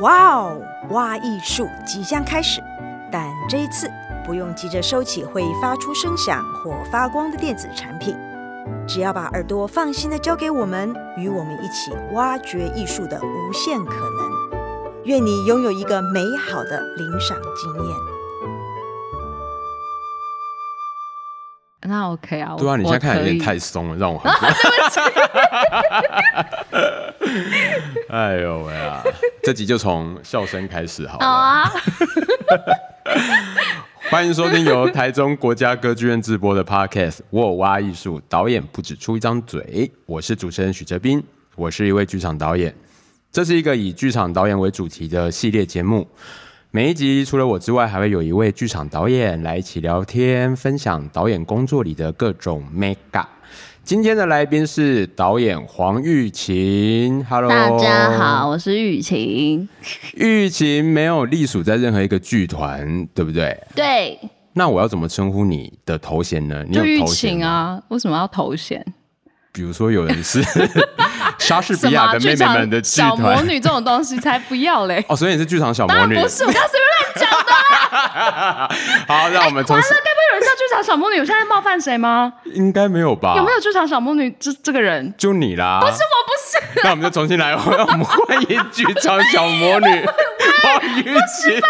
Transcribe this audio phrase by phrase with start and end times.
[0.00, 2.62] 哇哦，挖艺术即将开始，
[3.12, 3.90] 但这一次
[4.24, 8.16] 不用急着收起会发出声响或发光的电子产品，
[8.88, 14.30] 只要把耳朵放心的交给我们，与我们一起挖掘艺术的无限可能。
[15.04, 17.96] 愿你拥有一个美好的聆赏经验。
[21.82, 24.30] 那 OK 啊，对啊， 你现在看起来有点太松了，让我很。
[28.08, 29.02] 哎呦喂啊！
[29.42, 31.26] 这集就从笑声开始好了。
[31.26, 31.70] 好啊。
[34.10, 39.90] 欢迎收听由台中国家歌剧院直播的 Podcast《我有挖艺术》，导演不只出一张嘴。
[40.06, 41.22] 我是主持人许哲斌，
[41.54, 42.74] 我是一位剧场导演。
[43.30, 46.08] 这是一个以剧场导演为主题的系列节目。
[46.72, 53.28] 每一集除了我之外，还会有一位剧场导演来一起聊天，分享导演工作里的各种眉角。
[53.90, 59.68] 今天的来宾是导演黄玉琴，Hello，大家好，我是玉琴。
[60.14, 63.60] 玉琴没有隶属在任何一个剧团，对不对？
[63.74, 64.16] 对。
[64.52, 66.64] 那我要怎么称呼你的头衔呢？
[66.68, 68.80] 你有头衔啊，为什么要头衔？
[69.50, 70.40] 比如说有人是
[71.40, 75.04] 莎士比亚的妹妹们的剧团，小魔女这种东西才不要嘞！
[75.08, 76.14] 哦，所以你是剧场小魔女？
[76.14, 77.79] 不是，我刚随便乱讲的。
[79.08, 81.18] 好，让我们从、欸、完了，该不会有人叫剧场小魔女？
[81.18, 82.32] 我现在冒犯谁吗？
[82.54, 83.34] 应该没有吧？
[83.36, 85.12] 有没有剧场小魔女这这个人？
[85.18, 85.80] 就你啦！
[85.80, 86.58] 不是，我不是。
[86.84, 89.86] 那我们就重新来，让我们欢迎剧场小魔女
[90.62, 91.60] 黄雨晴。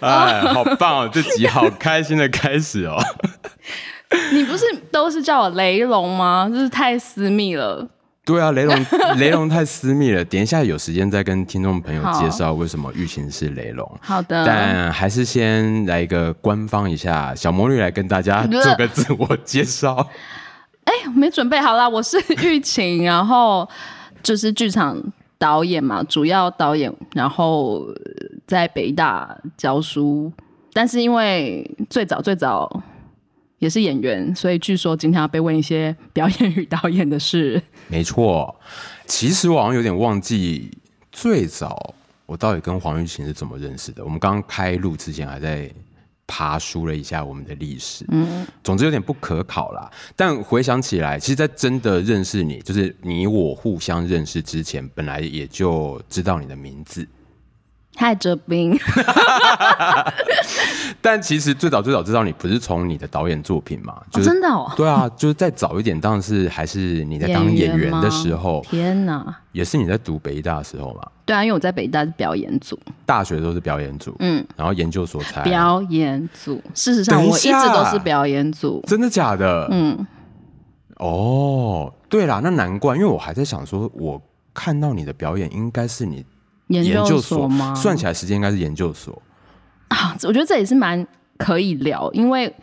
[0.00, 1.10] 哎，好棒哦！
[1.12, 2.98] 这集好开心的开始哦。
[4.32, 6.48] 你不是都是叫我雷龙吗？
[6.50, 7.86] 就是太私密了。
[8.24, 8.86] 对啊，雷龙，
[9.18, 10.24] 雷龙太私密了。
[10.24, 13.98] 等一下有时间再跟听众朋友介绍为什么玉琴是雷龙。
[14.00, 14.44] 好的。
[14.46, 20.08] 但还是先来一个官方一下，小魔女来跟大家做个自我介绍。
[20.84, 23.68] 哎、欸，没准备好啦，我是玉琴，然后
[24.22, 24.96] 就是剧场
[25.36, 27.84] 导演嘛，主要导演，然后
[28.46, 30.32] 在北大教书，
[30.72, 32.82] 但是因为最早最早。
[33.62, 37.62] 也是演员，所以据说今天要被问一些表演与导演的事。
[37.86, 38.52] 没错，
[39.06, 40.68] 其实我好像有点忘记
[41.12, 41.94] 最早
[42.26, 44.04] 我到底跟黄玉琴是怎么认识的。
[44.04, 45.70] 我们刚开录之前还在
[46.26, 49.88] 爬梳了一下我们的历史，嗯，总之有点不可考啦。
[50.16, 57.06] 但回想起来，其实，在真的认识你，就是你我互相认识之前，本来也就知道你的名字。
[57.94, 58.78] 嗨，哲斌。
[61.00, 64.00] 但其实最早最早知道你不是从你的导演作品嘛？
[64.10, 64.72] 就是、哦，真的哦。
[64.76, 68.64] 对啊，就是再早一点，当然是还是你在当演员的时候。
[68.68, 69.36] 天哪！
[69.52, 71.02] 也是你在读北大的时候嘛？
[71.26, 76.62] 对啊，因为我在北大是表演组，大学都是表演组，嗯，然后研究所才表演组。
[76.74, 78.82] 事实上，我一直都是表演组。
[78.86, 79.68] 真的假的？
[79.70, 80.06] 嗯。
[80.96, 84.20] 哦，对啦，那难怪，因为我还在想说，我
[84.54, 86.24] 看到你的表演应该是你。
[86.72, 87.74] 研究所吗？
[87.74, 89.20] 算起来时间应该是研究所
[89.88, 90.16] 啊。
[90.22, 91.06] 我觉得这也是蛮
[91.36, 92.54] 可以聊，因为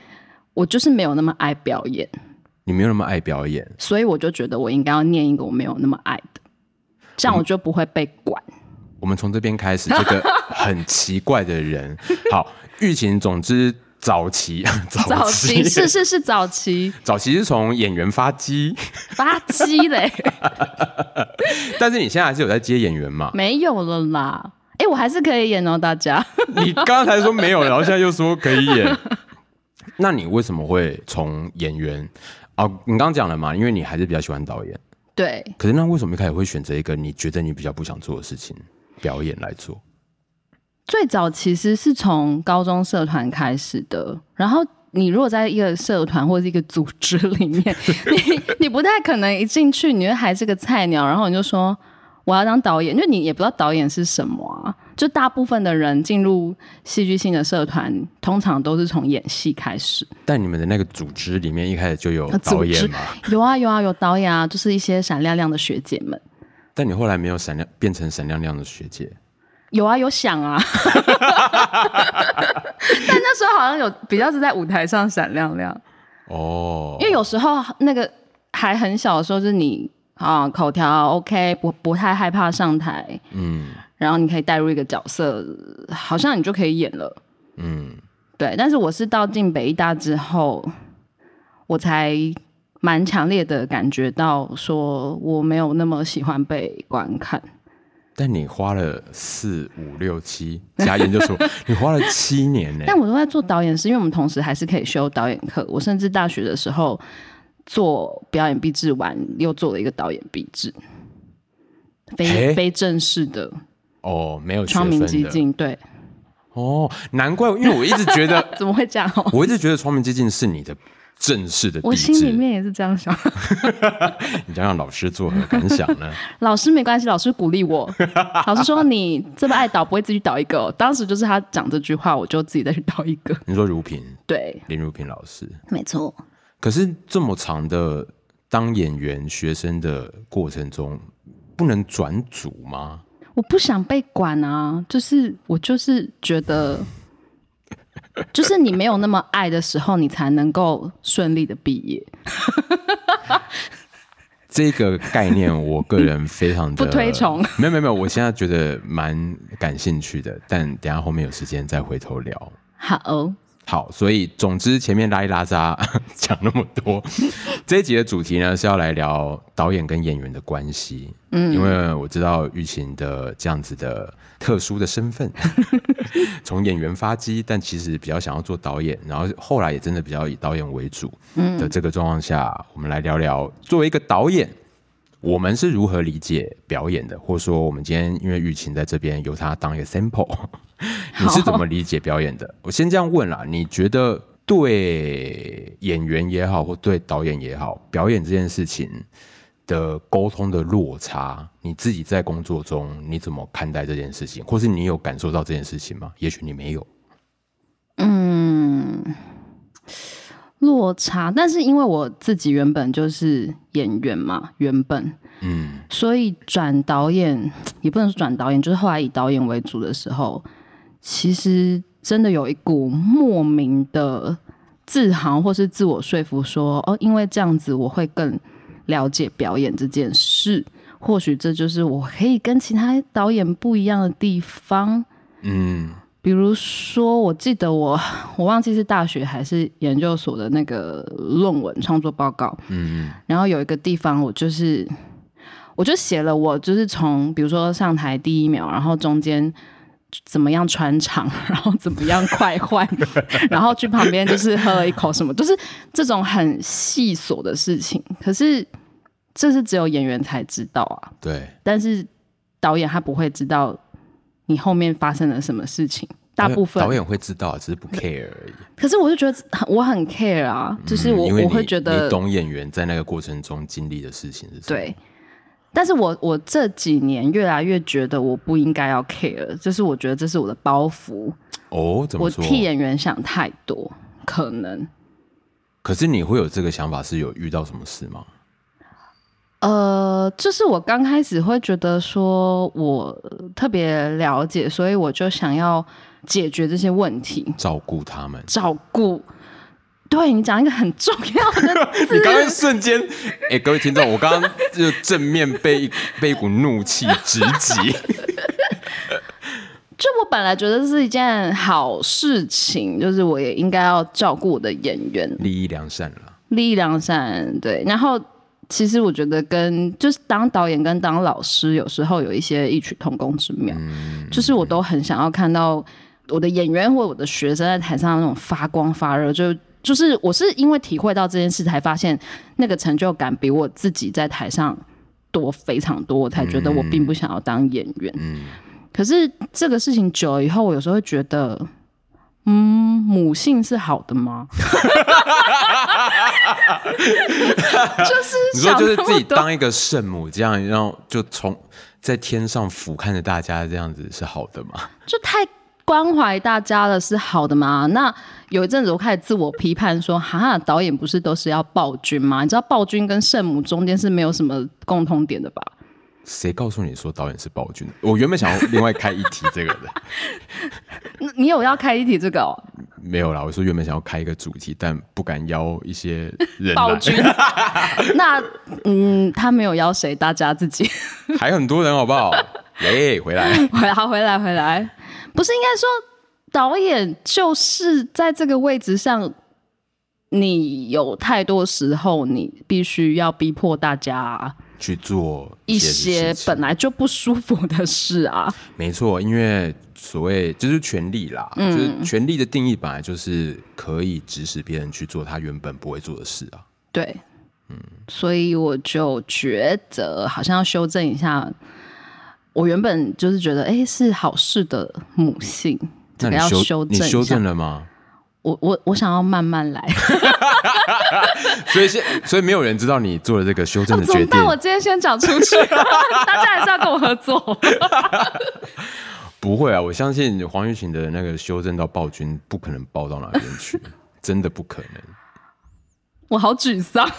[0.53, 2.09] 我就是没有那么爱表演。
[2.63, 6.41] 你没有那么爱表演，所以我就觉得我应该要念一个我没有那么爱的，
[7.17, 8.41] 这样我就不会被管。
[8.99, 11.97] 我们从这边开始，这个很奇怪的人。
[12.31, 13.75] 好，疫情，总之。
[14.01, 18.73] 早期，早期是是是早期， 早期是从演员发迹，
[19.11, 20.09] 发迹嘞。
[21.77, 23.31] 但是你现在还是有在接演员吗？
[23.33, 24.41] 没有了啦。
[24.77, 26.25] 哎、欸，我还是可以演哦，大家。
[26.55, 28.97] 你刚才说没有，然后现在又说可以演，
[29.97, 32.07] 那你为什么会从演员？
[32.55, 34.79] 哦，你刚刚讲了嘛，因为你还是比较喜欢导演。
[35.13, 35.45] 对。
[35.57, 38.55] 可是那为什么一开始会选择一个你觉得你比较不想做的事情——
[39.01, 39.77] 表演来做？
[40.89, 47.63] 最早其实是从高中社团开始的，然后你如果在一个社团或者一个组织里面，
[48.11, 51.77] 你你不太可能一进去，你就还是个菜鸟，然后你就说
[52.23, 54.75] 我要当导演，因为你也不知道导演是什么啊。
[54.97, 60.05] 就大部分的人进入戏剧性的社团，通常都是从演戏开始。
[60.25, 62.97] 但你们的那个组织里面一开始就有导演吗？
[63.29, 66.19] 有啊有啊有导演啊，就是一些闪亮亮的学姐们。
[66.73, 69.09] 但你后来没有闪亮变成闪亮亮的学姐？
[69.71, 70.57] 有啊，有想啊，
[73.07, 75.75] 但那时候好像有比较是在舞台上闪亮亮。
[76.27, 78.09] 哦，因为有时候那个
[78.53, 83.67] 还很小的时候，是你啊口条 OK，不不太害怕上台，嗯，
[83.97, 85.45] 然后你可以带入一个角色，
[85.91, 87.15] 好像你就可以演了，
[87.57, 87.91] 嗯，
[88.37, 88.55] 对。
[88.57, 90.63] 但是我是到进北艺大之后，
[91.67, 92.15] 我才
[92.79, 97.41] 蛮强烈的感觉到说我没有那么喜欢被观看。
[98.15, 102.83] 但你花了四五六七加研究所， 你花了七年呢。
[102.85, 105.65] 但我都在做导演，是因为我们同时还是可以修导演课。
[105.69, 106.99] 我甚至大学的时候
[107.65, 110.73] 做表演毕制完，又做了一个导演毕制。
[112.17, 113.51] 非非正式的
[114.01, 115.77] 哦，没有窗明几净，对。
[116.53, 119.09] 哦，难怪，因为我一直觉得 怎么会这样？
[119.31, 120.75] 我一直觉得窗明几净是你的
[121.19, 123.13] 正式的，我心里面也是这样想。
[124.47, 126.09] 你想让老师作何感想呢？
[126.39, 127.93] 老师没关系，老师鼓励我。
[128.47, 130.73] 老师说你这么爱导，不会自己导一个哦。
[130.77, 133.35] 当时就是他讲这句话，我就自己再去导一个。
[133.45, 134.01] 你说如萍？
[134.25, 136.15] 对，林如萍老师，没错。
[136.61, 138.07] 可是这么长的
[138.49, 140.97] 当演员学生的过程中，
[141.57, 143.01] 不能转组吗？
[143.33, 146.79] 我不想被管啊，就是我就是觉得，
[148.33, 152.05] 就是你没有那么爱的时候，你才能够顺利的毕业。
[154.49, 157.39] 这个概念，我个人非常的不推崇。
[157.57, 162.51] 没有没有没有，我现在觉得蛮感兴趣的，但等下后面有时间再回头聊。
[162.75, 163.33] 好哦。
[163.69, 165.77] 好，所以总之前面拉一拉杂
[166.15, 167.03] 讲那么多，
[167.67, 171.13] 这一集的主题呢是要来聊导演跟演员的关系。
[171.29, 175.31] 嗯，因为我知道玉琴的这样子的特殊的身份，
[176.43, 184.49] 从演员发迹，但其实比较想要做导演，然后后来也真的比较以导演为主的这个状况下，我们来聊聊作为一个导演，
[185.21, 190.33] 我们是如何理解表演的，或者说我们今天因为玉琴在这边，由他当一个 sample。
[191.19, 192.55] 你是怎么理解表演的？
[192.61, 193.43] 我先这样问啦。
[193.45, 198.89] 你觉得对演员也好，或对导演也好，表演这件事情
[199.67, 204.41] 的沟通的落差，你自己在工作中你怎么看待这件事情？
[204.45, 206.13] 或是你有感受到这件事情吗？
[206.19, 206.87] 也许你没有。
[207.97, 209.03] 嗯，
[210.59, 215.11] 落差，但是因为我自己原本就是演员嘛，原本，
[215.41, 217.51] 嗯，所以转导演
[217.81, 220.43] 也不能说转导演，就是后来以导演为主的时候。
[221.01, 224.37] 其实真的有一股莫名的
[224.85, 228.37] 自豪，或是自我说服说，说哦，因为这样子我会更
[228.87, 230.65] 了解表演这件事，
[230.99, 235.05] 或许这就是我可以跟其他导演不一样的地方。
[235.41, 235.91] 嗯，
[236.21, 237.99] 比如说，我记得我
[238.35, 244.87] 我忘记是大学还是研究所的那个论文创作报告，嗯，然后有一个地方我就是
[245.75, 249.53] 我就写了，我就是从比如说上台第一秒，然后中间。
[250.25, 252.87] 怎么样穿场， 然后怎么样快换，
[253.47, 255.55] 然后去旁边就是喝了一口什么，就是
[255.93, 258.03] 这种很细琐的事情。
[258.19, 258.65] 可是
[259.35, 261.13] 这是只有演员才知道啊。
[261.21, 261.47] 对。
[261.61, 262.03] 但是
[262.59, 263.79] 导演他不会知道
[264.49, 266.09] 你后面发生了什么事情。
[266.35, 268.53] 大部分导演会知道，只是不 care 而已。
[268.75, 269.37] 可是我就觉得
[269.67, 274.63] 我很 care 啊，就是我、嗯、我会觉得你懂演员在那个过程中经历的事情是什么。
[274.67, 274.95] 对。
[275.73, 281.31] 但是我我这几年越来越觉得我不应该要 care，就是我觉得这是我的包袱
[281.69, 282.07] 哦。
[282.09, 282.41] 怎么说？
[282.43, 283.91] 我替演员想太多，
[284.25, 284.87] 可能。
[285.81, 288.25] 可是你会有这个想法，是有遇到什么事吗？
[290.19, 293.15] 呃，就是我刚开始会觉得说我
[293.55, 295.85] 特别了解，所以我就想要
[296.27, 299.21] 解决这些问题，照顾他们，照顾。
[300.09, 302.99] 对，你讲一个很重要的， 你刚刚瞬间，
[303.43, 307.75] 哎、欸，各位听众，我刚刚就正面被一被一股怒气直击。
[309.97, 317.59] 就我本来觉得这是一件好事情，就是我也应该要照顾我的演员，利益良善了，利益良善。
[317.59, 318.19] 对，然后
[318.69, 325.83] 其实我觉得跟就是当导演跟当老师有时候有一些异曲同工之妙，嗯、就是我都很想要看到
[326.29, 329.53] 我的演员或我的学生在台上那种发光发热，就。
[329.81, 332.19] 就是我是因为体会到这件事，才发现
[332.57, 334.77] 那个成就感比我自己在台上
[335.31, 338.13] 多非常多，我才觉得我并不想要当演员。
[338.17, 338.41] 嗯，
[338.91, 341.65] 可是这个事情久了以后，我有时候会觉得，
[342.45, 344.47] 嗯，母性是好的吗？
[346.97, 351.55] 就是你说，就是自己当一个圣母这样，然后就从
[352.01, 354.71] 在天上俯瞰着大家这样子是好的吗？
[355.05, 355.39] 就太。
[355.85, 357.87] 关怀大家了是好的吗？
[357.93, 358.13] 那
[358.49, 362.43] 有一阵子我开始自我批判说，哈哈，导演不是都是要暴君吗？
[362.43, 365.63] 你知道暴君跟圣母中间是没有什么共通点的吧？
[366.25, 367.87] 谁告诉你说导演是暴君？
[368.01, 369.89] 我原本想要另外开一题这个的。
[371.35, 372.53] 你有要开一题这个哦？
[373.01, 376.75] 没有啦，我说原本想要开一个主题，但不敢邀一些人。
[376.75, 377.15] 暴君？
[378.15, 378.41] 那
[378.83, 380.13] 嗯，他没有邀谁？
[380.13, 380.89] 大家自己
[381.39, 382.31] 还很多人，好不好？
[382.81, 384.89] 耶，回来，回来，回来，回来。
[385.33, 385.87] 不是应该说，
[386.51, 389.33] 导演就是在这个位置上，
[390.29, 398.51] 你有太多时候，你必须要逼迫大家去做一些本来就不舒服的事啊。
[398.77, 406.63] 没错，因为所谓就是权力啦，嗯、就是权力的定义本来就是可以指使别人去做他原本不会做的事啊。
[406.91, 407.15] 对，
[407.67, 411.51] 嗯，所以我就觉得好像要修正一下。
[412.51, 415.79] 我原本就是觉得，哎、欸，是好事的母性，
[416.17, 416.99] 这个要修正。
[416.99, 417.87] 你修正了吗？
[418.41, 419.85] 我我我想要慢慢来，
[421.67, 424.27] 所以现所以没有人知道你做了这个修正的决定。
[424.31, 425.55] 但、哦、我今天先讲出去，
[426.25, 427.39] 大家还是要跟我合作。
[429.41, 433.81] 不会啊，我相信黄玉琴的那个修正到暴君，不可能暴到哪边去，
[434.21, 435.01] 真的不可能。
[436.27, 437.09] 我好沮丧，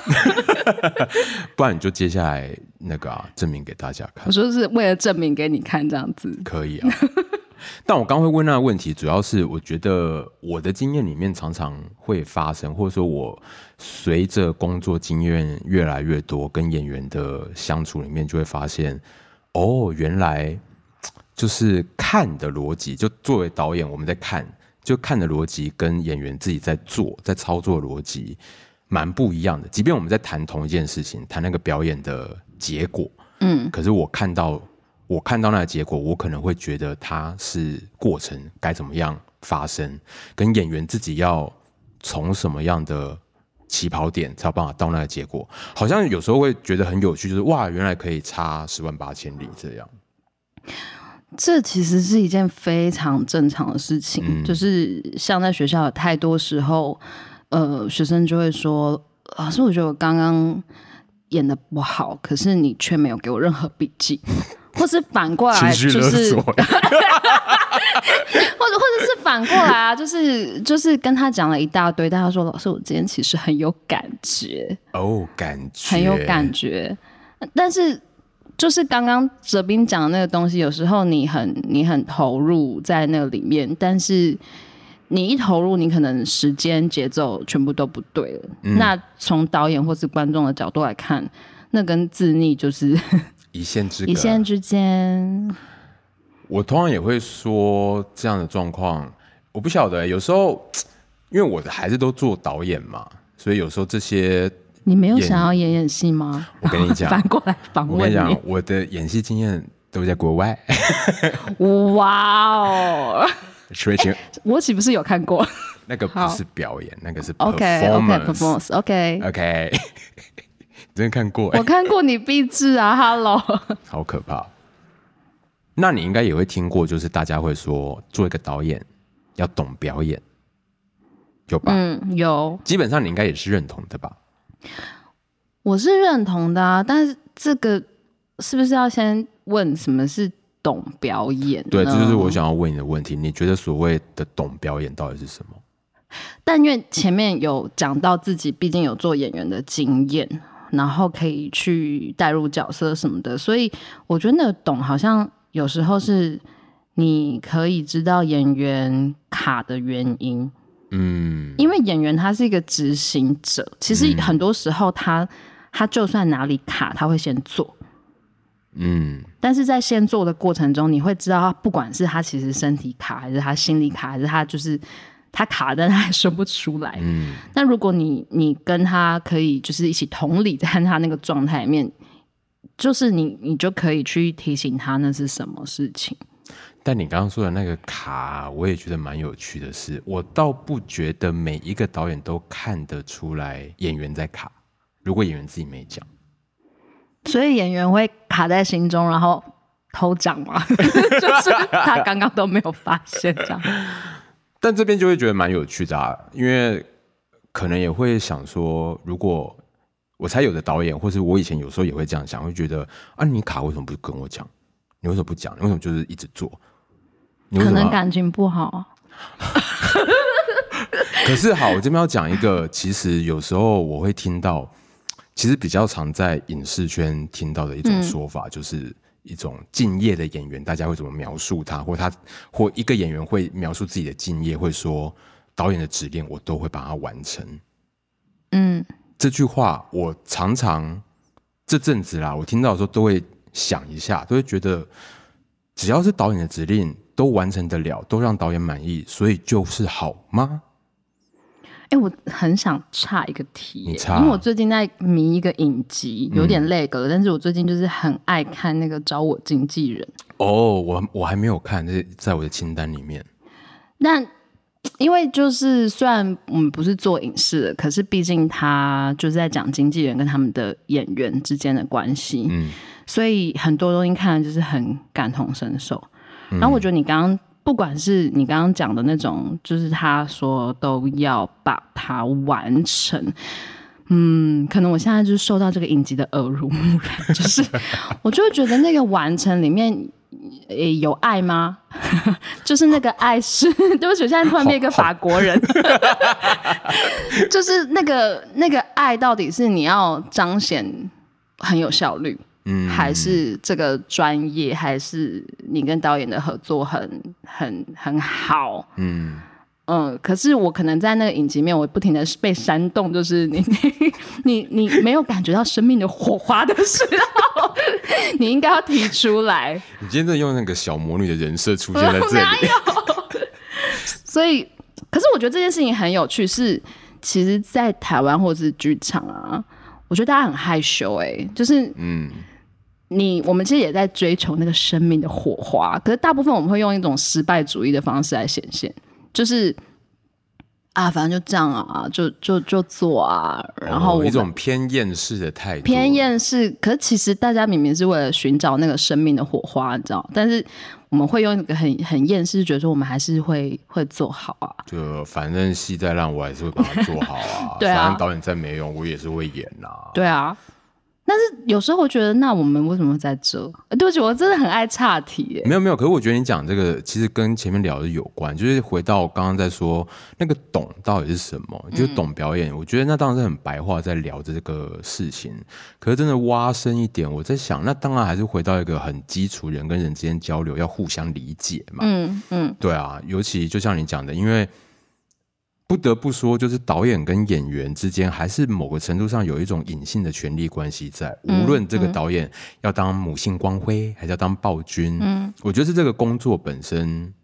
[1.57, 4.25] 不然你就接下来那个啊，证明给大家看。
[4.27, 6.89] 我说是为了证明给你看，这样子可以啊。
[7.85, 13.41] 但我刚会问那个问题，主要是我觉得我的经验里面常常会发生，或者说我
[13.79, 19.01] 随着工作经验越来越多，跟演员的相处里面，就会发现，
[19.53, 20.59] 哦，原来
[21.35, 24.47] 就是看的逻辑，就作为导演我们在看，
[24.83, 28.37] 就看的逻辑跟演员自己在做，在操作逻辑
[28.89, 29.69] 蛮不一样的。
[29.69, 34.63] 即便我们在谈同一件事情，谈那个表演的结果，嗯，可是我看到。
[35.11, 39.99] 我看到那个结果，我可能会觉得它是过程该怎么样发生，
[40.37, 41.53] 跟演员自己要
[41.99, 43.19] 从什么样的
[43.67, 49.89] 起跑点才有办法到那个结果，好像有时候会觉得很有趣，就是哇，原来可以差十万八千里这样。
[51.37, 56.97] 这其实是一件非常正常的事情，嗯、就是像在学校有太多时候，
[57.49, 59.05] 呃，学生就会说，
[59.39, 60.63] 老师，我觉得我刚刚
[61.31, 64.21] 演的不好，可是你却没有给我任何笔记。
[64.75, 66.63] 或是反过来，就是， 或者
[68.57, 76.97] 或者是反过来啊，就是就是跟他讲了一大堆，但他说：“老师，我今天其实很有感觉哦，感觉很有感觉。”
[77.55, 78.01] 但是
[78.57, 84.37] 就是刚刚哲斌讲的那个东西，有时候你很你很投入在那个里面，但是
[85.09, 88.49] 你一投入，你可能时间节奏全部都不对了。
[88.63, 91.29] 嗯、那从导演或是观众的角度来看，
[91.73, 92.97] 那跟自逆就是。
[93.53, 95.55] 一线之隔，一线之间。
[96.49, 99.13] 我通常也会说这样的状况，
[99.53, 100.09] 我不晓得、欸。
[100.09, 100.69] 有时候，
[101.31, 104.51] 因为我的孩子都做导演嘛，所以有时候这些
[104.85, 106.49] 你没有想要演演戏吗？
[106.61, 108.01] 我跟你讲， 反过来访问你。
[108.01, 110.59] 我跟你讲，我的演戏经验都在国外。
[111.95, 113.29] 哇哦！
[113.73, 113.97] 所以，
[114.43, 115.47] 我岂不是有看过？
[115.87, 118.73] 那个不是表演，那个是 performance。
[118.77, 119.73] OK，OK，OK。
[121.01, 123.43] 真的看过、欸， 我看过你壁纸啊， Hello，
[123.89, 124.47] 好可怕。
[125.75, 128.85] 那你应该也会听过，就是大家会说，做一个导演
[129.37, 130.21] 要懂表演，
[131.49, 131.73] 有吧？
[131.75, 132.59] 嗯，有。
[132.65, 134.15] 基本上你应该也是认同的吧？
[135.63, 137.83] 我是认同的啊，但是这个
[138.41, 140.31] 是不是要先问什么是
[140.63, 141.65] 懂表演？
[141.71, 143.17] 对，这就是我想要问你的问题。
[143.17, 145.57] 你觉得所谓的懂表演到底是什么？
[146.45, 150.29] 但因为前面有讲到自己毕竟有做演员的经验。
[150.73, 153.71] 然后可以去带入角色什么的，所以
[154.07, 156.39] 我觉得那懂好像有时候是
[156.95, 160.51] 你可以知道演员卡的原因，
[160.91, 165.29] 嗯，因为演员他是一个执行者，其实很多时候他
[165.73, 167.77] 他就算哪里卡，他会先做，
[168.75, 174.81] 嗯，但是在先做的过程中，你会知道，不管是他其实身体卡，还是他心理卡，还是他就是。
[175.33, 176.99] 他卡，但他还说不出来。
[177.01, 181.91] 嗯，那如果你你跟他可以就是一起同理，在他那个状态里面，
[182.77, 186.17] 就是你你就可以去提醒他那是什么事情。
[186.83, 194.51] 但你刚刚说的那个卡，我也觉得蛮有趣的是，我倒不觉得每一个导演都看得出来演员在卡。
[195.03, 196.05] 如果演员自己没讲，
[197.27, 199.45] 所以演员会卡在心中，然后
[199.93, 203.61] 偷讲嘛， 就是他刚刚都没有发现这样。
[204.61, 206.85] 但这边就会觉得蛮有趣的啊，因为
[207.51, 209.57] 可能也会想说，如果
[210.19, 212.87] 我才有的导演，或是我以前有时候也会这样想，会觉得
[213.17, 214.47] 啊，你卡为什么不跟我讲？
[215.01, 215.57] 你为什么不讲？
[215.57, 216.53] 你为什么就是一直做？
[217.53, 218.85] 可能感情不好。
[221.27, 224.71] 可是好，我这边要讲一个，其实有时候我会听到，
[225.35, 228.95] 其实比较常在影视圈听到的一种说法，就是。
[229.23, 231.83] 一种敬业的演员，大家会怎么描述他？
[231.83, 232.11] 或他
[232.53, 235.15] 或一个演员会描述自己的敬业，会说
[235.55, 237.47] 导演的指令我都会把它完成。
[238.53, 238.85] 嗯，
[239.19, 241.01] 这句话我常常
[241.67, 243.23] 这阵子啦，我听到的时候都会
[243.53, 244.87] 想一下，都会觉得
[245.75, 250.63] 只要是导演的指令都完成得了，都让导演满意，所以就是好吗？
[251.91, 260.09] 哎、欸，我很想岔一个题，因为我最近在迷一个影集，有点累了，嗯、但是我最近就是很爱看那个《找我经纪人》。
[260.37, 263.25] 哦，我我还没有看，这在我的清单里面。
[263.99, 264.25] 那
[264.99, 272.71] 因为就是虽然我们不是做影视的，可是毕竟他就是在讲经纪人跟他们的演员之间的关系，嗯，
[273.05, 276.01] 所以很多东西看了就是很感同身受。
[276.51, 277.39] 然后我觉得你刚刚，
[277.71, 283.33] 不管是你刚刚讲的那种，就是他说都要把它完成，
[284.09, 287.65] 嗯，可能我现在就是受到这个影集的耳濡目染，就是
[288.23, 289.97] 我就会觉得那个完成里面，
[290.67, 291.79] 诶，有爱吗？
[292.67, 295.57] 就是那个爱是， 对不起，我现在突然变一个法国人，
[297.49, 301.09] 就是那个那个爱到底是你要彰显
[301.59, 302.37] 很有效率。
[302.65, 308.87] 嗯，还是这个专业，还是你跟导演的合作很很很好。
[308.97, 309.41] 嗯
[309.87, 313.65] 嗯，可是我可能在那个影集里面，我不停的被煽动，就是你
[314.45, 317.03] 你你你没有感觉到生命的火花的时
[317.57, 317.75] 候，
[318.39, 319.75] 你应该要提出来。
[319.99, 322.69] 你今天在用那个小魔女的人设出现在这里，
[324.25, 324.63] 所以，
[325.11, 326.81] 可是我觉得这件事情很有趣，是
[327.21, 329.65] 其实，在台湾或者是剧场啊，
[330.11, 332.29] 我觉得大家很害羞，哎，就是嗯。
[333.13, 338.95] 你我们其实也在追求那个生命的火花，可是大部分我们会用一种失败主义的方式来显现，
[339.33, 339.75] 就是
[341.01, 346.71] 啊，反正就这样啊，就就就做啊，然后、哦、一种偏厌世的态度，偏厌世。
[346.81, 350.29] 可是其实大家明明是为了寻找那个生命的火花，你知道？
[350.35, 350.65] 但是
[351.09, 354.69] 我们会用一个很很厌世，觉得说我们还是会会做好啊。
[354.87, 357.77] 就反正戏再烂，我还是会把它做好啊。
[357.81, 360.11] 对啊，反正导演再没用，我也是会演啊。
[360.13, 360.57] 对啊。
[361.31, 363.71] 但是有时候我觉得，那我们为什么在这？
[363.91, 365.63] 对不起，我真的很爱岔题。
[365.65, 370.05] 没有没有，可是我觉得你讲这个其实跟前面聊的有关，就是回到刚刚在说
[370.39, 372.73] 那个懂到底是什么，就懂表演。
[372.73, 375.55] 嗯、我觉得那当然是很白话在聊这个事情。
[376.01, 382.03] 可是真的挖深一点，我在想，那当然还是回到一个很基础，人跟人之间交流要互相理解嘛。
[382.05, 384.69] 嗯嗯，对啊，尤其就像你讲的，因为。
[385.91, 391.37] 不得不说，就是导演跟演员之间，还是某个程度上有一种隐性的权力关系在。
[391.43, 392.49] 无论这个导演
[392.83, 397.35] 要当母性光辉，还是要当暴君，嗯，我觉得是这个工作本身，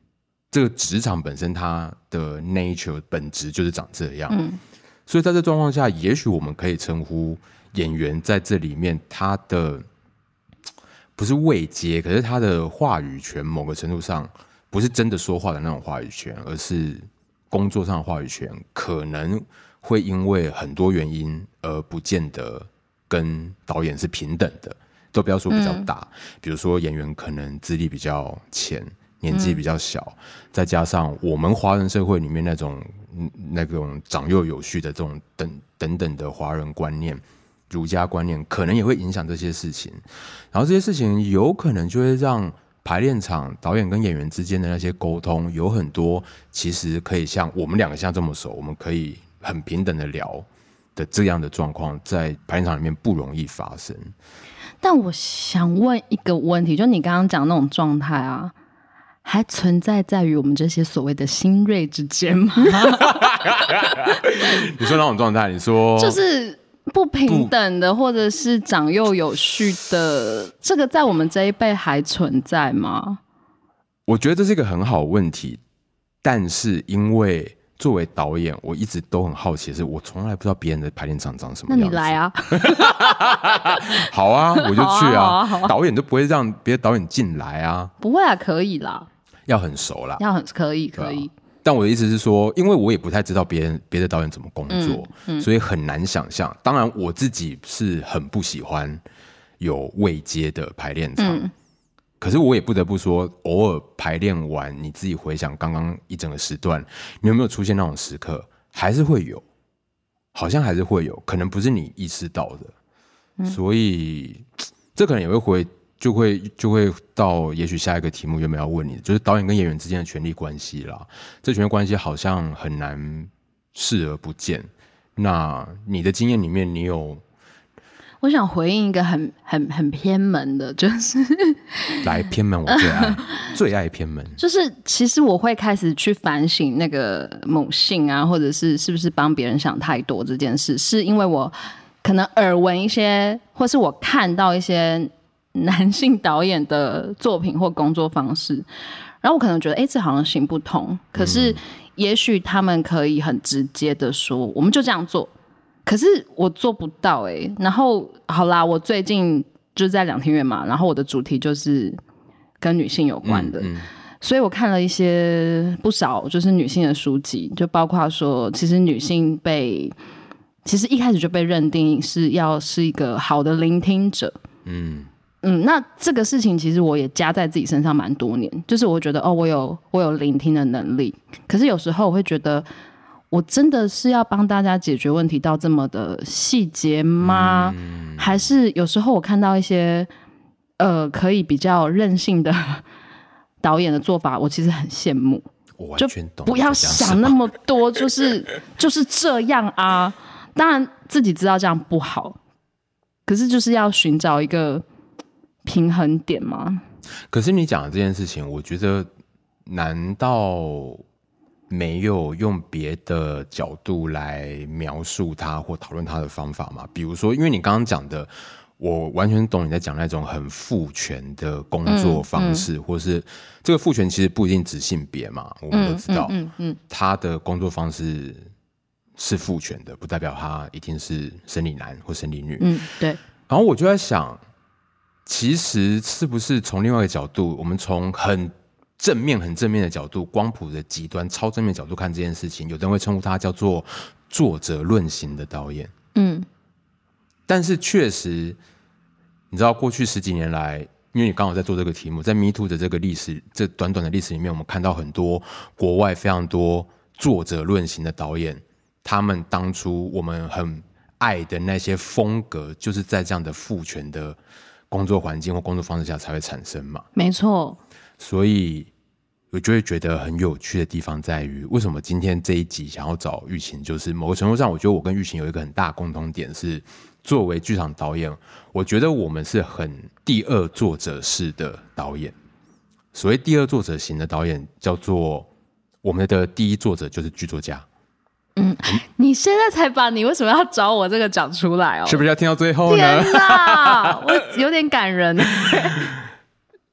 [0.52, 4.30] 这个职场本身，它的 nature 本质就是长这样。
[4.32, 4.56] 嗯，
[5.06, 7.36] 所以在这状况下，也许我们可以称呼
[7.72, 9.82] 演员在这里面，他的
[11.16, 14.30] 不是位阶，可是他的话语权，某个程度上
[14.70, 16.96] 不是真的说话的那种话语权，而是。
[17.48, 19.40] 工作上的话语权可能
[19.80, 22.64] 会因为很多原因而不见得
[23.08, 24.74] 跟导演是平等的，
[25.12, 28.84] 都不要说比较大，嗯、比如说演员可能资历比较浅，
[29.20, 32.82] 年纪比较小，嗯、再加上我们华人社会里面那种
[33.50, 37.18] 那种长幼有序的这种等等等的华人观念、
[37.70, 39.92] 儒家观念，可能也会影响这些事情，
[40.50, 42.52] 然后这些事情有可能就会让。
[42.86, 46.22] 排练场导演跟演员之间的那些沟通有很多，
[46.52, 50.40] 其实可以像我们两个像这么熟，我们可以很平等的聊
[50.94, 53.96] 的这样的状况，在排练场里面不容易发生。
[54.80, 58.52] 但我想问一个问题，就你刚刚讲那种状态啊，
[59.20, 62.54] 还存在在于我们这些所谓的新锐之间吗？
[64.78, 66.56] 你说那种状态，你说就是。
[66.92, 73.18] 不平等的，或者是长幼有序的，这个在我们这一辈还存在吗？
[74.06, 75.58] 我觉得这是一个很好的问题，
[76.22, 81.78] 但是因为作为导演，我一直都很好奇是，我从来不知道别人的排练场长什么样。
[81.78, 82.32] 那你来啊！
[84.12, 85.22] 好啊，我就去啊！
[85.22, 87.90] 啊啊啊导演都不会让别的导演进来啊！
[88.00, 89.04] 不会啊，可以啦，
[89.46, 91.30] 要很熟啦，要很可以，可以。
[91.66, 96.56] 但我的意思是说，因为我也不太知道别人别的导演怎么工作，嗯嗯、所以很难想象。
[96.62, 99.00] 当然，我自己是很不喜欢
[99.58, 101.26] 有未接的排练场。
[101.26, 101.50] 嗯、
[102.20, 106.80] 可是我也不得不说，偶尔排练完，你自己回想刚刚一整个时段，
[107.20, 108.48] 你有没有出现那种时刻？
[108.70, 109.42] 还是会有，
[110.34, 112.66] 好像还是会有，可能不是你意识到的。
[113.38, 114.40] 嗯、所以
[114.94, 115.66] 这可能也会回。
[115.98, 121.06] 就会就会到，也许下一个题目原本要问你，就是导演跟演员之间的权力关系啦。
[121.42, 123.26] 这权力关系好像很难
[123.72, 124.62] 视而不见。
[125.14, 127.16] 那你的经验里面，你有？
[128.20, 131.18] 我想回应一个很很很偏门的，就是
[132.04, 133.16] 来偏门，我最爱
[133.56, 134.24] 最爱偏门。
[134.36, 141.50] 就是其实我会开始去反省那个母性啊，或者是是不是帮别人想太多这件事，是因为我
[142.02, 145.08] 可能耳闻一些，或是我看到一些。
[145.64, 148.54] 男性导演的作品或工作方式，
[149.20, 150.98] 然后我可能觉得，哎、欸，这好像行不通。
[151.12, 151.54] 可是，
[151.94, 155.28] 也许他们可以很直接的说，我们就这样做。
[155.84, 157.50] 可是我做不到，哎。
[157.58, 161.94] 然后，好啦，我最近就在两天院嘛，然后我的主题就是
[162.58, 163.80] 跟女性有关的，嗯嗯、
[164.20, 169.90] 所以我看了一些不少就是女性的书籍，就包括说，其实女性被
[170.64, 174.32] 其实一开始就被认定是要是一个好的聆听者，
[174.64, 175.04] 嗯。
[175.48, 181.14] 嗯，那这个事情其实我也加在自己身上蛮多年，就是我觉得哦，我有我有聆听的能力，
[181.46, 182.62] 可是有时候我会觉得，
[183.28, 187.72] 我真的是要帮大家解决问题到这么的细节吗？
[187.76, 190.04] 嗯、还是有时候我看到一些
[190.78, 192.52] 呃可以比较任性的
[193.60, 195.40] 导演的做法，我其实很羡慕。
[195.76, 198.44] 我完全不要想那么多，就是
[198.76, 200.12] 就是这样啊。
[200.54, 202.34] 当然自己知道这样不好，
[203.26, 204.82] 可是就是要寻找一个
[205.66, 206.80] 平衡点吗。
[207.28, 209.04] 可是你讲的这件事情，我觉得
[209.64, 210.96] 难道
[211.68, 216.88] 没有用别的角度来描述它或讨论它的方法吗？
[216.94, 218.26] 比如说，因为你刚刚讲的。
[218.78, 223.24] 我完全懂你在讲那种很父权的工作方式，嗯嗯、或是
[223.62, 228.36] 这个父权其实不一定指性别嘛，我们都知道，嗯嗯，嗯嗯他的工作方式
[229.16, 233.16] 是父权的，不代表他一定是生理男或生理女，嗯，对。
[233.48, 234.38] 然后我就在想，
[235.26, 238.50] 其实是不是从另外一个角度，我们从很
[238.96, 243.84] 正面、很正面的角度，光谱的极端、超正面角度看这件事情，有的人会称呼他叫做
[244.30, 246.42] 作者论型的导演，嗯。
[247.44, 248.56] 但是确实，
[249.50, 250.78] 你知道过去十几年来，
[251.12, 255.42] 因为你刚好在做这个题目，在 Me Too 的这个历史，这短短的历史里面，我们看到很多
[255.76, 258.60] 国外非常多作者论型的导演，
[259.04, 260.82] 他们当初我们很
[261.18, 264.36] 爱的那些风格，就是在这样的父权的
[264.88, 267.04] 工作环境或工作方式下才会产生嘛。
[267.14, 267.76] 没错。
[268.18, 268.86] 所以。
[269.50, 273.82] 我就会觉得很有趣的地方在于，为什么今天这一集想要找玉琴？
[273.82, 276.82] 就是某个程度上，我觉得我跟玉琴有一个很大共同点是，
[277.22, 278.30] 作为剧场导演，
[278.72, 279.90] 我觉得我们是很
[280.26, 282.34] 第二作者式的导演。
[283.14, 285.48] 所谓第二作者型的导演，叫做
[286.02, 287.82] 我们的第一作者就是剧作家。
[288.56, 288.76] 嗯，
[289.16, 292.06] 你现在才把你为什么要找我这个讲出来哦？
[292.06, 293.22] 是不是要听到最后呢？
[293.22, 295.36] 天哪，我有点感人。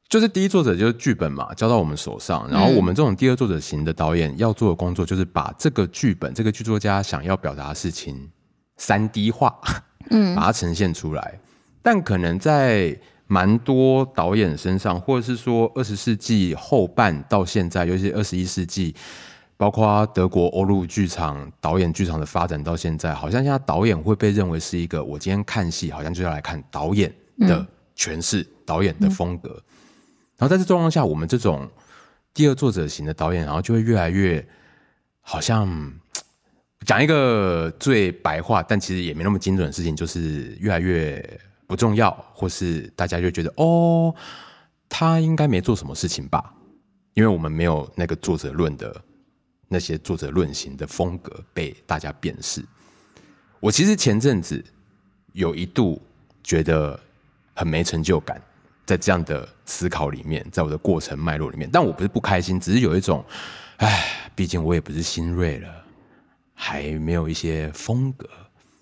[0.09, 8.29] 就是第一作者就是剧本嘛，交到我们手上，然后我们这种第二作者型的导演要做的工作，就是把这个剧本、这个剧作家想要表达的事情
[8.77, 9.57] 三 D 化，
[10.11, 11.39] 嗯，把它呈现出来。
[11.81, 12.95] 但可能在
[13.25, 18.93] 蛮多导演身上，或者是说二十世纪后半到现在，尤其是二十一世纪，
[19.55, 29.49] 包括德国欧陆剧场导演剧场的发展到现在，好像现在导演会被认为是一个，我今天看戏好像就要来看导演的诠释、导演的风格。
[30.37, 31.69] 然后在这状况下，我们这种
[32.33, 34.45] 第二作者型的导演，然后就会越来越
[35.21, 35.93] 好像
[36.85, 44.13] 讲一个最白话，但其实也没那么精准的事情，就是越来越不重要，或是大家就觉得哦，
[44.89, 46.53] 他应该没做什么事情吧？
[47.13, 48.99] 因为我们没有那个作者论的
[49.73, 52.63] 那些作者论行的风格被大家辨识。
[53.59, 54.63] 我其实前阵子
[55.31, 56.01] 有一度
[56.43, 56.97] 觉得
[57.55, 58.41] 很没成就感。
[58.85, 63.23] 在这样的思考里面，在我的过程脉络里面，但我不是不开心，只是有一种，
[63.77, 65.85] 唉，毕竟我也不是新锐了，
[66.53, 68.27] 还没有一些风格，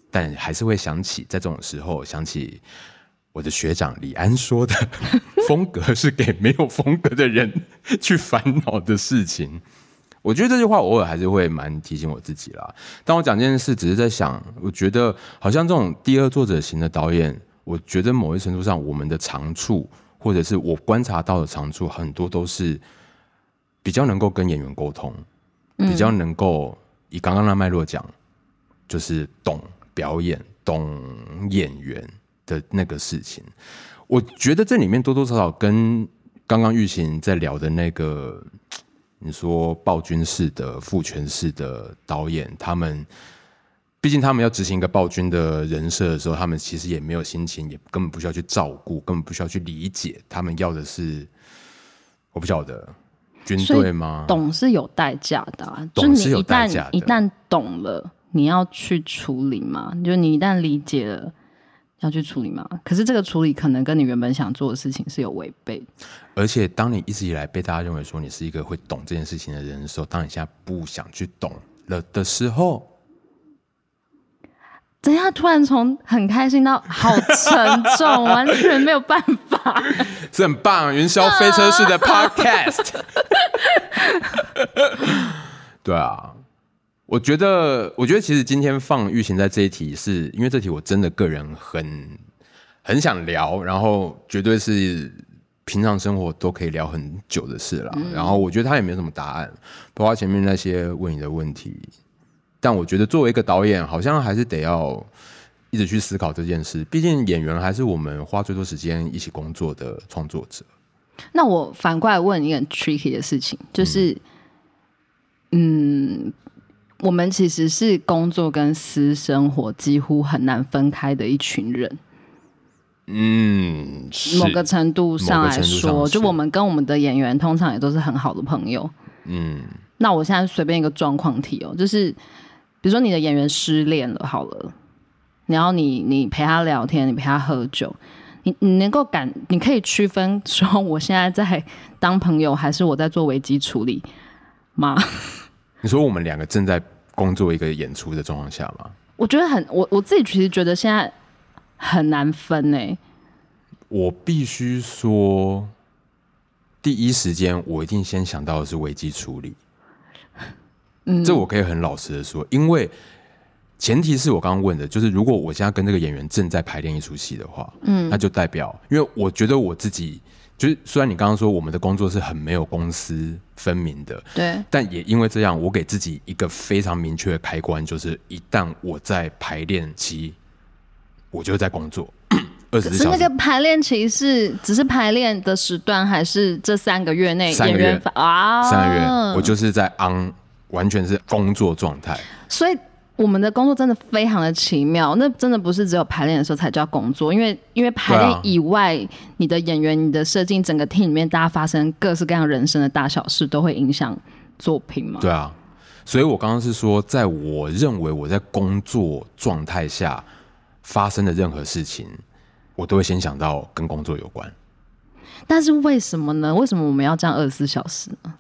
[0.10, 2.60] 但还是会想起，在这种时候想起
[3.32, 4.74] 我的学长李安说的，
[5.48, 7.54] 风格是给没有风格的人
[8.02, 9.62] 去烦恼的事情。
[10.22, 12.76] 我觉得这句话偶尔还是会蛮提醒我自己啦。
[13.04, 17.40] 当我讲这件事，只是在想，我觉得好像这种第二作者型的导演。
[17.64, 22.78] 我觉得某一程度上，我们的长处，或者是我观察到的长处，很多都是
[23.84, 25.14] 比较能够跟演员沟通，
[25.78, 26.76] 比较能够
[27.10, 28.04] 以刚刚那脉络讲，
[28.88, 29.62] 就是懂
[29.94, 31.00] 表演、懂
[31.52, 32.06] 演员
[32.48, 33.44] 的那个事情。
[34.08, 36.06] 我觉得这里面多多少少跟
[36.48, 38.44] 刚刚玉琴在聊的那个，
[39.24, 43.06] 你说暴君式的父权式的导演，他们。
[44.04, 50.20] 毕竟他们要执行一个暴君的人设的时候，他们其实也没有心情，也根本不需要去照顾，根本不需要去理解。
[50.28, 51.28] 他们要的是，
[52.34, 52.90] 我不晓得
[53.46, 54.26] 军队吗？
[54.28, 56.98] 懂是有代价的，啊，懂是有代价的。
[56.98, 59.94] 一旦懂了，你要去处理嘛？
[60.04, 61.32] 就你一旦理解了，
[62.02, 62.68] 要去处理嘛？
[62.84, 65.82] 可是这个处理可能跟你原本想做的事情是有违背。
[66.36, 71.52] 而且，当你一直以来被大家认为说你是一个会懂这件事情的人的时候，当你现在不想去懂
[71.88, 72.88] 了的时候。
[75.02, 79.82] 等下，突然从很开心到好沉重， 完全没有办法。
[80.32, 83.00] 是很棒，云霄飞车式的 podcast。
[85.82, 86.32] 对啊，
[87.12, 92.18] 我觉得，我觉得其实今天放玉琴在这一题是，是因为这题我真的个人很
[92.82, 95.14] 很想聊，然后绝对是
[95.66, 97.92] 平常生活都可以聊很久的事了。
[97.98, 99.52] 嗯、然后我觉得他也没什么答案，
[99.94, 101.78] 包括前面那些问你的问题。
[102.62, 105.06] 但我觉得，作为一个导演，好像还是得要
[105.70, 106.82] 一直去思考这件事。
[106.86, 110.64] 毕竟演员还是我们花最多时间一起工作的创作者。
[111.34, 114.16] 那我反过来问一个很 tricky 的事情，就是，
[115.52, 116.34] 嗯，嗯，
[117.02, 121.98] 我们其实是工作跟私生活几乎很难分开的一群人。
[123.08, 124.08] 嗯，
[124.40, 128.90] 某个程度上来说，就我们跟我们的演员通常也都是很好的朋友。
[129.26, 129.62] 嗯，
[129.98, 132.12] 那我现在随便一个状况题哦，就是
[132.80, 134.72] 比如说你的演员失恋了，好了，
[135.48, 137.94] 然后你你陪他聊天，你陪他喝酒，
[138.44, 141.64] 你你能够感，你可以区分说我现在在
[142.00, 144.02] 当朋友，还是我在做危机处理
[144.76, 144.96] 吗？
[145.82, 146.82] 你说我们两个正在
[147.14, 148.90] 工作一个演出的状况下吗？
[149.16, 151.12] 我觉得很，我我自己其实觉得现在。
[151.84, 152.96] 很难分诶，
[153.88, 155.68] 我必须说，
[156.80, 159.56] 第一时间我一定先想到的是危机处理。
[161.06, 162.88] 嗯，这我可以很老实的说，因为
[163.80, 170.22] 前提是我刚刚问的，就是如果我现在跟这个演员正在排练一出戏的话，嗯，那就代表，因为我觉得我自己，
[170.62, 180.36] 就是虽然你刚刚说我们的工作是很没有公私分明的，对，但也因为这样，我给自己一个非常明确的开关，就是一旦我在排练期。
[181.32, 182.14] 我就在工作，
[182.72, 188.62] 那个排练期是只是排练的时段，还是这三个月内演员啊？
[188.70, 189.02] 三个月，
[189.38, 190.34] 我就是在 on，
[190.68, 192.20] 完全是工作状态。
[192.50, 192.78] 所以
[193.22, 204.18] 我们的工作真的非常的奇妙，那真的不是只有排练的时候才叫工作，因为因为排练以外，啊、你的演员、你的设计，整个 team 里面大家发生各式各样人生的大小事，都会影响
[204.58, 205.20] 作品嘛。
[205.22, 205.52] 对啊，
[206.04, 210.24] 所以我刚刚是说，在我认为我在工作状态下。
[210.84, 212.08] 发生的任何事情，
[212.76, 214.52] 我都会先想到跟工作有关。
[215.46, 216.54] 但是为什么呢？
[216.54, 218.34] 为什么我们要这样二十四小时呢？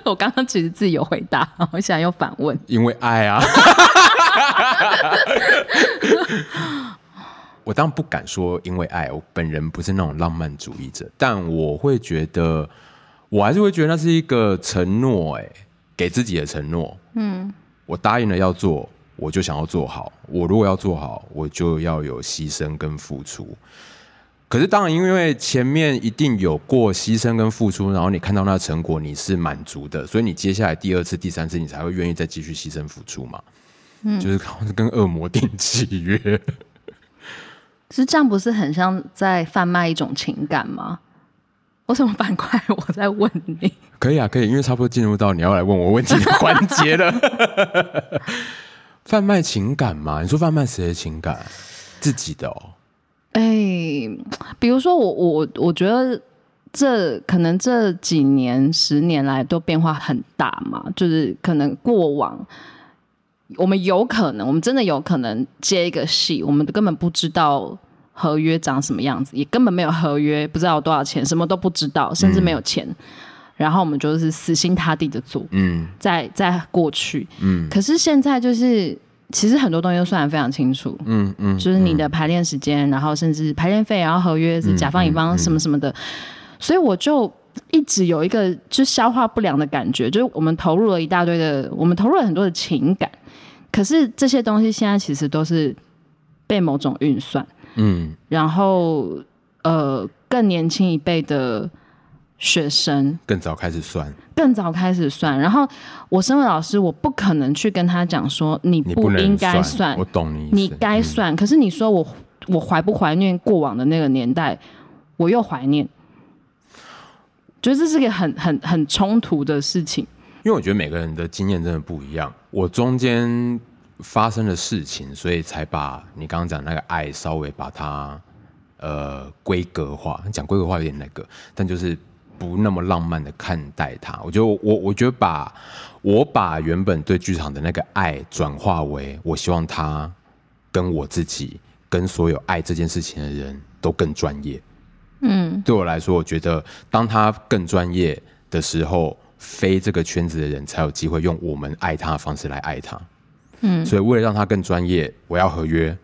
[0.04, 2.58] 我刚刚其实自己有回答， 我现在又反问。
[2.66, 3.42] 因为爱啊！
[7.64, 12.68] 我当然不敢说因为爱，我本人不是那种浪漫主义者，但我会觉得，
[13.28, 15.48] 我还是会觉得那是一个承诺，哎，
[15.96, 16.96] 给自己的承诺。
[17.14, 17.52] 嗯，
[17.86, 18.88] 我答应了要做。
[19.16, 23.54] 我就想要做好，我如果要做好，我就要有牺牲跟付出。
[24.50, 33.40] 可是当然，因为前面一定有过牺牲跟付出，然后你看到那成果，你是满足的，所以你接下来第二次、第三次，你才会愿意再继续牺牲付出嘛。
[34.02, 34.36] 嗯，就是
[34.74, 36.18] 跟恶魔 订契约。
[37.92, 40.98] 是这样，不是很像在贩卖一种情感吗？
[41.86, 43.72] 我什么反过来我在问你？
[44.00, 47.14] 可以啊，可以，因为差不多进入到你要来问我问题的环节了。
[49.06, 50.22] 贩卖情感嘛？
[50.22, 51.46] 你说贩卖谁的情感？
[52.00, 52.74] 自己的哦。
[53.40, 54.18] 哎、欸，
[54.58, 56.20] 比如说我我我觉得
[56.72, 62.46] 这可能这几年十年来都变化很大嘛，就是可能过往
[63.56, 67.76] 我们有可能，我们真的有可能接一个戏，我们根本不知道
[68.12, 72.86] 合约长什么样子，也根本没有合约，不知道多少钱，什么都不知道，甚至没有钱。
[72.86, 72.96] 嗯
[73.60, 78.96] 然后我们就是死心塌地的做，嗯，在在过去，嗯，可是现在就是
[79.32, 85.94] 其实很多东西都算得非常清楚，嗯嗯，嗯就是你的排练时间，嗯、然后甚至排练费，然后合约是甲方乙方什么什么的，
[86.58, 87.32] 所以我就
[87.70, 93.10] 一直有一个就消化不良的感觉，就是我们投入了一大堆的，我们投入了很多的情感，
[93.72, 95.74] 可是这些东西现在其实都是
[96.46, 99.18] 被某种运算，嗯，然后
[99.62, 101.70] 呃更年轻一辈的。
[102.40, 105.38] 学生更早开始算，更早开始算。
[105.38, 105.68] 然后
[106.08, 109.98] 我身为老师，我不可能去跟他讲说你不应该算，算。
[109.98, 111.34] 我懂你，你该算。
[111.34, 112.06] 嗯、可是你说我
[112.46, 114.58] 我怀不怀念过往的那个年代？
[115.18, 115.86] 我又怀念，
[117.60, 120.06] 觉得这是个很很很冲突的事情。
[120.42, 122.32] 因为我觉得每个人的经验真的不一样。
[122.50, 123.60] 我中间
[123.98, 128.18] 发生的事情，所以才把你刚刚讲那个爱稍微把它
[128.78, 130.24] 呃规格化。
[130.32, 131.22] 讲规格化有点那个，
[131.54, 131.94] 但就是。
[132.40, 135.54] 不那么浪漫的看待它，我觉得我我觉得把
[136.00, 140.10] 我把原本对剧场的那个爱转化为，我希望他
[140.72, 144.58] 跟我自己跟所有爱这件事情的人都更专业。
[145.20, 152.98] 嗯，对我来说，我觉得当他更专业的时候，非这个圈子的人才有机会用我们爱他的方式来爱他。
[153.60, 155.94] 嗯，所以为了让他更专业，我要合约；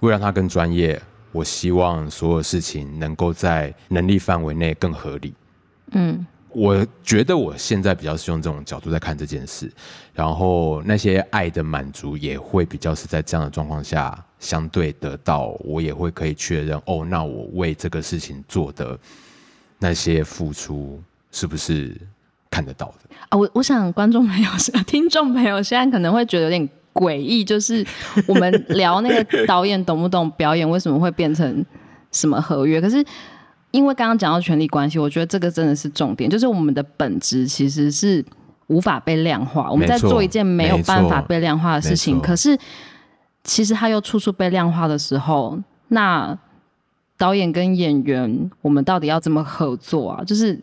[0.00, 0.98] 为了让他更专业，
[1.32, 5.34] 我希望所有事情能够在能力范围内更合理。
[5.92, 9.70] 嗯，我觉得我现在比较是用这种角度在看这件事，
[10.12, 18.98] 然后那些爱的满足也会比较是在这样的状况下相对得到，我也会可以确认哦，那我为这个事情做的
[19.78, 21.96] 那些付出是不是
[22.50, 23.38] 看得到的啊？
[23.38, 24.50] 我我想观众朋友、
[24.86, 27.84] 听众朋友现在可能会觉得有点诡异，就是
[28.26, 31.64] 我们聊那个导演懂不懂表演，为什么会变成
[32.10, 32.80] 什么合约？
[32.80, 33.02] 可是
[33.72, 38.24] 因为刚刚讲到权力关系，我觉得这个真的是重点，就是我们的本质其实是
[38.68, 39.68] 无法被量化。
[39.68, 42.56] 我们在做一件没有办法被量化的事情，可是
[43.42, 45.58] 其实它又处处被量化的时候，
[45.88, 46.38] 那
[47.18, 50.22] 导演跟演员，我们到底要怎么合作啊？
[50.24, 50.56] 就是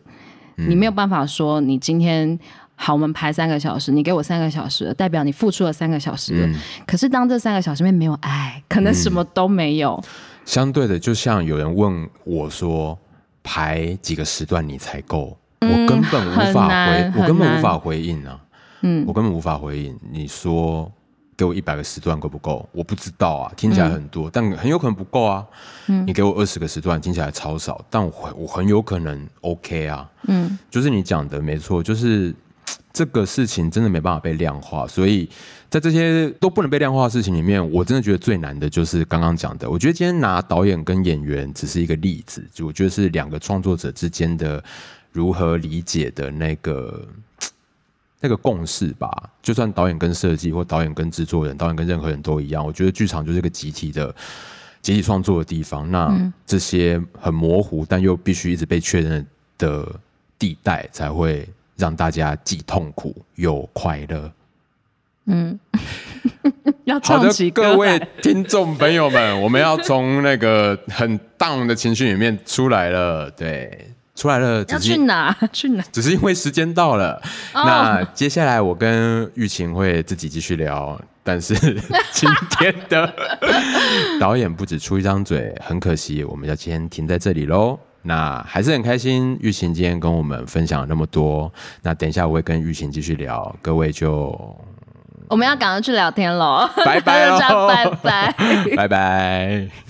[0.56, 2.38] 你没有办法说你今天。
[2.82, 6.46] 好，我们排三个小时，你给我三个小时，代表你付出了三个小时。
[6.46, 6.54] 嗯、
[6.86, 10.02] 可是当这三个小时里面没有爱，可能什么都没有。
[10.02, 10.08] 嗯、
[10.44, 12.98] 相对的，就像有人问我说，
[13.42, 15.36] 排几个时段你才够？
[15.60, 18.40] 嗯、我根本无法回，我根本无法回应啊。
[18.82, 19.98] 嗯，我根本无法回应。
[20.10, 20.90] 你说
[21.36, 22.68] 给我一百个时段够不够？
[22.72, 25.46] 我不知道啊，听起来很多，嗯、但很有可能不够啊。
[25.88, 30.10] 嗯，你给我二十个时段，听起来超少，但我我很有可能 OK 啊。
[30.28, 32.34] 嗯，就是你讲的没错，就是。
[32.92, 35.28] 这个事情真的没办法被量化，所以
[35.68, 39.70] 在这些都不能被量化的事情里面，我真的觉得最难的就是刚刚讲的。
[39.70, 44.62] 我觉得今天拿导演跟演员只是一个例子，就我觉得是两个创作者之间的
[45.12, 47.06] 如何理解的那个
[48.20, 49.08] 那个共识吧。
[49.40, 54.12] 就算导演跟设计，或导演跟制作人，导演跟任何人都一样，我觉得剧场就是一个集体的
[54.82, 55.88] 集体创作的地方。
[55.88, 56.12] 那
[56.44, 59.24] 这些很模糊但又必须一直被确认
[59.56, 59.88] 的
[60.36, 61.48] 地带才会。
[61.80, 64.30] 让大家既痛苦又快乐。
[65.26, 65.58] 嗯，
[66.84, 73.30] 要好的，各位听众朋友们，我们要从那个很 down 的情绪里面出来了。
[73.30, 74.64] 对，出来了。
[74.68, 75.36] 要去哪？
[75.52, 75.84] 去哪？
[75.92, 77.22] 只是因为时间到了。
[77.52, 77.64] Oh.
[77.64, 81.54] 那接下来我跟玉琴会自己继续聊，但是
[82.10, 83.14] 今天的
[84.18, 87.78] 导演不止出一张嘴，很可惜，我们要先停在这里喽。
[88.02, 91.52] 那还是很开心，玉琴今天跟我们分享了那么多。
[91.82, 94.28] 那等一下我会跟玉琴继续聊，各位就
[95.28, 98.34] 我们要赶快去聊天喽，拜拜喽， 拜拜，
[98.76, 99.89] 拜拜。